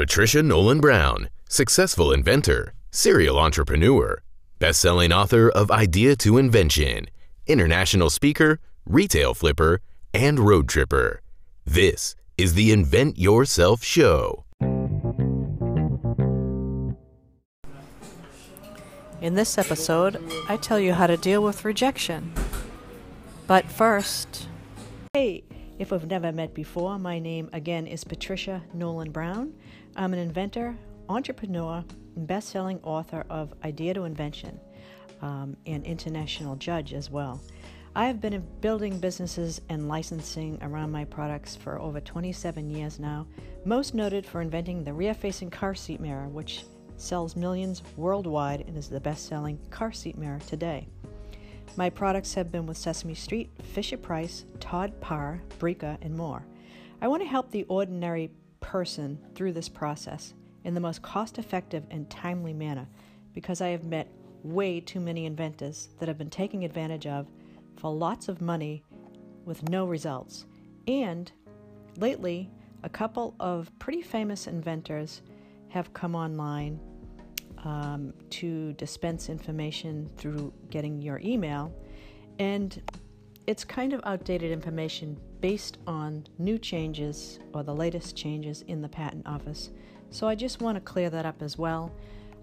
[0.00, 4.22] Patricia Nolan Brown, successful inventor, serial entrepreneur,
[4.58, 7.08] best-selling author of Idea to Invention,
[7.46, 9.82] international speaker, retail flipper,
[10.14, 11.20] and road tripper.
[11.66, 14.46] This is the Invent Yourself Show.
[19.20, 22.32] In this episode, I tell you how to deal with rejection.
[23.46, 24.48] But first,
[25.12, 25.44] hey,
[25.78, 29.52] if we've never met before, my name again is Patricia Nolan Brown.
[29.96, 30.76] I'm an inventor,
[31.08, 34.58] entrepreneur, and best selling author of Idea to Invention,
[35.20, 37.40] um, and international judge as well.
[37.96, 43.26] I have been building businesses and licensing around my products for over 27 years now,
[43.64, 46.64] most noted for inventing the rear facing car seat mirror, which
[46.96, 50.86] sells millions worldwide and is the best selling car seat mirror today.
[51.76, 56.44] My products have been with Sesame Street, Fisher Price, Todd Parr, Brica, and more.
[57.02, 61.84] I want to help the ordinary person through this process in the most cost effective
[61.90, 62.86] and timely manner
[63.32, 64.10] because I have met
[64.42, 67.26] way too many inventors that have been taking advantage of
[67.76, 68.82] for lots of money
[69.44, 70.46] with no results.
[70.86, 71.30] And
[71.96, 72.50] lately,
[72.82, 75.22] a couple of pretty famous inventors
[75.68, 76.80] have come online
[77.64, 81.72] um, to dispense information through getting your email.
[82.38, 82.80] And
[83.46, 88.88] it's kind of outdated information based on new changes or the latest changes in the
[88.88, 89.70] patent office.
[90.10, 91.92] So I just want to clear that up as well.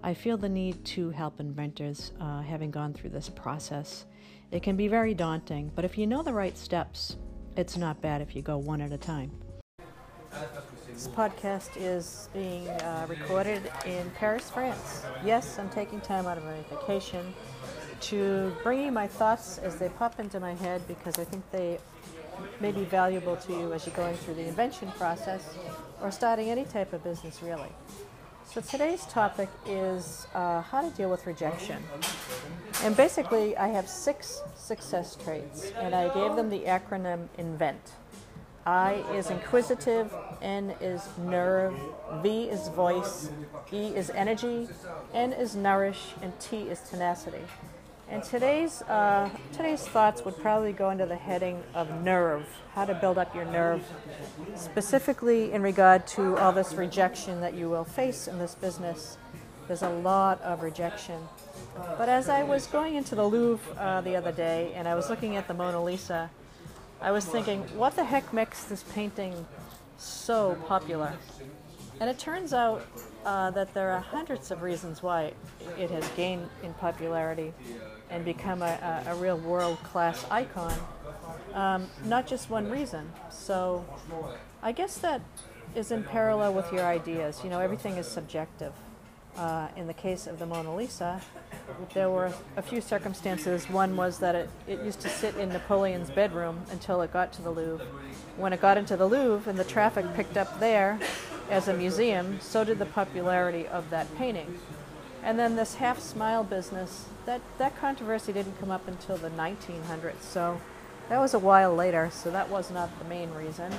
[0.04, 4.06] I feel the need to help inventors uh, having gone through this process.
[4.52, 7.18] It can be very daunting, but if you know the right steps,
[7.56, 9.32] it's not bad if you go one at a time.
[10.88, 15.04] This podcast is being uh, recorded in Paris, France.
[15.26, 17.34] Yes, I'm taking time out of my vacation
[18.02, 21.80] to bring you my thoughts as they pop into my head because I think they
[22.60, 25.56] may be valuable to you as you're going through the invention process
[26.02, 27.70] or starting any type of business, really.
[28.46, 31.84] So today's topic is uh, how to deal with rejection.
[32.84, 37.92] And basically, I have six success traits, and I gave them the acronym INVENT.
[38.66, 41.74] I is inquisitive, N is nerve,
[42.22, 43.30] V is voice,
[43.72, 44.68] E is energy,
[45.14, 47.44] N is nourish, and T is tenacity.
[48.10, 52.94] And today's uh, today's thoughts would probably go into the heading of nerve, how to
[52.94, 53.84] build up your nerve,
[54.56, 59.18] specifically in regard to all this rejection that you will face in this business.
[59.68, 61.20] There's a lot of rejection.
[61.98, 65.10] But as I was going into the Louvre uh, the other day and I was
[65.10, 66.30] looking at the Mona Lisa,
[67.02, 69.46] I was thinking, what the heck makes this painting
[69.98, 71.12] so popular?
[72.00, 72.86] And it turns out
[73.28, 75.34] uh, that there are hundreds of reasons why
[75.78, 77.54] it has gained in popularity
[78.10, 80.74] and become a, a, a real world class icon.
[81.54, 83.12] Um, not just one reason.
[83.30, 83.86] So
[84.64, 85.22] I guess that
[85.76, 87.42] is in parallel with your ideas.
[87.44, 88.72] You know, everything is subjective.
[89.36, 91.22] Uh, in the case of the Mona Lisa,
[91.94, 93.70] there were a few circumstances.
[93.70, 97.42] One was that it, it used to sit in Napoleon's bedroom until it got to
[97.44, 97.86] the Louvre.
[98.38, 100.98] When it got into the Louvre and the traffic picked up there
[101.50, 104.60] as a museum, so did the popularity of that painting.
[105.24, 110.22] And then this half smile business, that, that controversy didn't come up until the 1900s,
[110.22, 110.62] so
[111.10, 113.72] that was a while later, so that was not the main reason.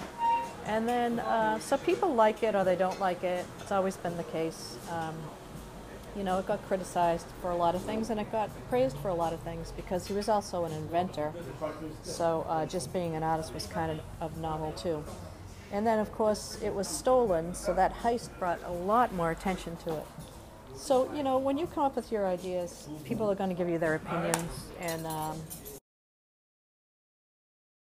[0.66, 3.46] And then, uh, so people like it or they don't like it.
[3.60, 4.76] It's always been the case.
[4.90, 5.14] Um,
[6.16, 9.08] you know, it got criticized for a lot of things and it got praised for
[9.08, 11.32] a lot of things because he was also an inventor.
[12.02, 15.02] So uh, just being an artist was kind of, of novel too.
[15.70, 19.76] And then, of course, it was stolen, so that heist brought a lot more attention
[19.84, 20.06] to it.
[20.74, 23.68] So, you know, when you come up with your ideas, people are going to give
[23.68, 25.36] you their opinions, and um,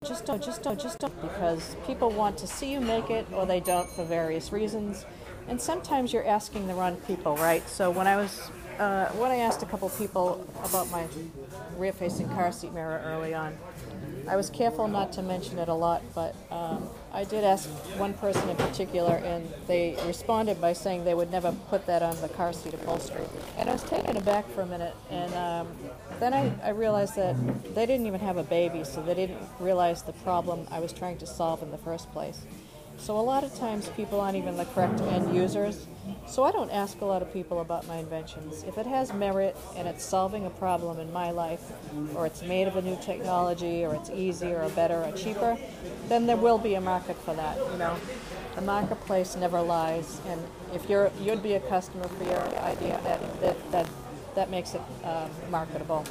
[0.06, 3.47] just don't, just don't, just don't, because people want to see you make it, or
[3.47, 5.04] they don't for various reasons.
[5.48, 7.66] And sometimes you're asking the wrong people, right?
[7.69, 11.06] So when I was, uh, when I asked a couple people about my
[11.76, 13.59] rear-facing car seat mirror early on,
[14.28, 17.69] I was careful not to mention it a lot, but um, I did ask
[17.99, 22.19] one person in particular, and they responded by saying they would never put that on
[22.22, 23.27] the car seat upholstery.
[23.59, 25.69] And I was taken aback for a minute, and um,
[26.21, 27.36] then I, I realized that
[27.75, 31.19] they didn't even have a baby, so they didn't realize the problem I was trying
[31.19, 32.41] to solve in the first place.
[33.03, 35.89] So a lot of times people aren't even the correct end users.
[36.28, 38.63] So I don't ask a lot of people about my inventions.
[38.63, 41.72] If it has merit and it's solving a problem in my life,
[42.15, 45.59] or it's made of a new technology, or it's easier or better or cheaper,
[46.07, 47.57] then there will be a market for that.
[47.72, 47.97] You know,
[48.54, 50.41] the marketplace never lies, and
[50.72, 53.89] if you're you'd be a customer for your idea, that that that,
[54.37, 56.05] that makes it um, marketable.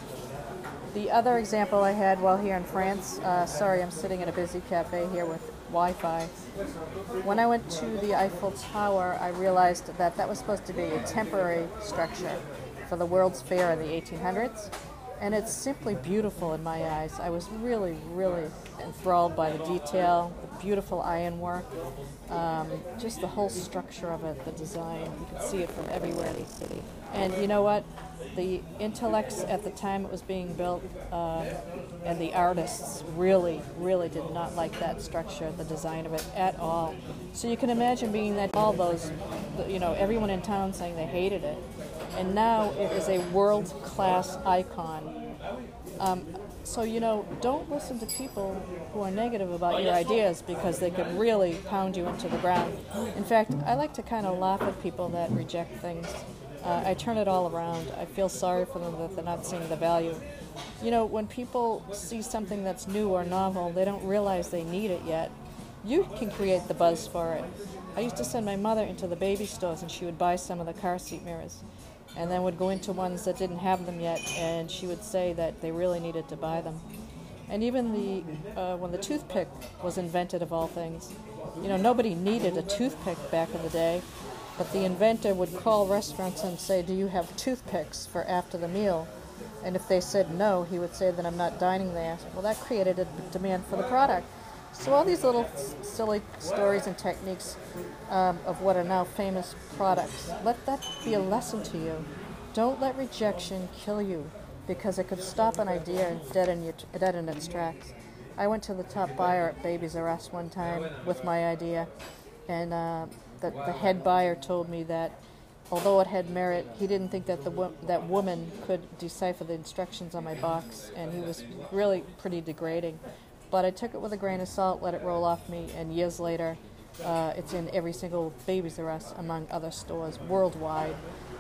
[0.94, 4.34] The other example I had while here in France, uh, sorry, I'm sitting in a
[4.34, 6.26] busy cafe here with Wi-Fi.
[7.24, 10.84] When I went to the Eiffel Tower, I realized that that was supposed to be
[10.84, 12.38] a temporary structure
[12.90, 14.70] for the World's Fair in the 1800s.
[15.22, 17.20] And it's simply beautiful in my eyes.
[17.20, 18.50] I was really, really
[18.84, 21.64] enthralled by the detail, the beautiful ironwork,
[22.32, 22.68] um,
[23.00, 25.06] just the whole structure of it, the design.
[25.20, 26.82] You can see it from everywhere in the city.
[27.14, 27.84] And you know what?
[28.36, 31.46] The intellects at the time it was being built uh,
[32.04, 36.58] and the artists really, really did not like that structure, the design of it at
[36.60, 36.96] all.
[37.34, 39.12] So you can imagine being that all those,
[39.70, 41.58] you know, everyone in town saying they hated it.
[42.18, 45.36] And now it is a world class icon.
[46.00, 46.26] Um,
[46.64, 48.54] so, you know, don't listen to people
[48.94, 52.78] who are negative about your ideas because they could really pound you into the ground.
[53.16, 56.08] In fact, I like to kind of laugh at people that reject things.
[56.64, 57.92] Uh, I turn it all around.
[58.00, 60.16] I feel sorry for them that they're not seeing the value.
[60.84, 64.92] You know, when people see something that's new or novel, they don't realize they need
[64.92, 65.32] it yet.
[65.84, 67.44] You can create the buzz for it.
[67.96, 70.60] I used to send my mother into the baby stores and she would buy some
[70.60, 71.62] of the car seat mirrors
[72.18, 75.34] and then would go into ones that didn't have them yet, and she would say
[75.34, 76.80] that they really needed to buy them.
[77.50, 79.48] And even the uh, when the toothpick
[79.84, 81.14] was invented, of all things,
[81.62, 84.02] you know, nobody needed a toothpick back in the day,
[84.58, 88.68] but the inventor would call restaurants and say, "Do you have toothpicks for after the
[88.68, 89.08] meal?"
[89.64, 92.18] And if they said no, he would say that I'm not dining there.
[92.34, 94.28] Well, that created a demand for the product.
[94.74, 95.48] So all these little
[95.82, 97.56] silly stories and techniques
[98.10, 102.06] um, of what are now famous products, let that be a lesson to you.
[102.54, 104.30] Don't let rejection kill you
[104.68, 107.94] because it could stop an idea and deaden, you, deaden its tracks.
[108.38, 111.88] I went to the top buyer at Babies R Us one time with my idea,
[112.48, 113.06] and uh,
[113.42, 115.12] the, the head buyer told me that
[115.72, 119.54] although it had merit, he didn't think that the wo- that woman could decipher the
[119.54, 123.00] instructions on my box, and he was really pretty degrading.
[123.52, 125.94] But I took it with a grain of salt, let it roll off me, and
[125.94, 126.58] years later,
[127.04, 130.96] uh, it's in every single Babies R Us, among other stores worldwide.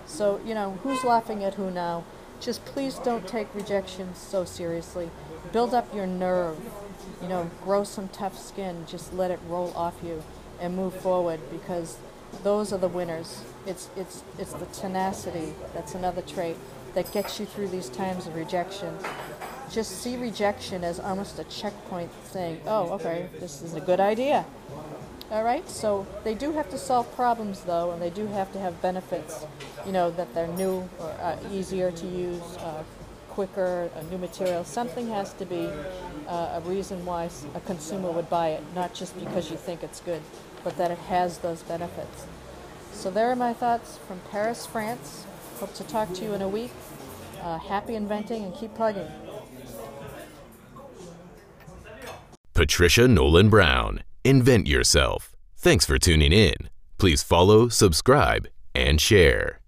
[0.05, 2.03] So, you know, who's laughing at who now?
[2.41, 5.09] Just please don't take rejection so seriously.
[5.53, 6.57] Build up your nerve.
[7.21, 8.85] You know, grow some tough skin.
[8.87, 10.23] Just let it roll off you
[10.59, 11.97] and move forward because
[12.43, 13.41] those are the winners.
[13.65, 16.57] It's, it's, it's the tenacity, that's another trait,
[16.93, 18.97] that gets you through these times of rejection
[19.71, 24.45] just see rejection as almost a checkpoint saying, oh, okay, this is a good idea.
[25.31, 28.59] All right, so they do have to solve problems though, and they do have to
[28.59, 29.45] have benefits,
[29.85, 32.83] you know, that they're new or uh, easier to use, uh,
[33.29, 34.65] quicker, a new material.
[34.65, 35.69] Something has to be
[36.27, 40.01] uh, a reason why a consumer would buy it, not just because you think it's
[40.01, 40.21] good,
[40.65, 42.25] but that it has those benefits.
[42.91, 45.25] So there are my thoughts from Paris, France.
[45.61, 46.71] Hope to talk to you in a week.
[47.41, 49.07] Uh, happy inventing and keep plugging.
[52.53, 54.03] Patricia Nolan Brown.
[54.25, 55.35] Invent yourself.
[55.57, 56.69] Thanks for tuning in.
[56.97, 59.60] Please follow, subscribe, and share.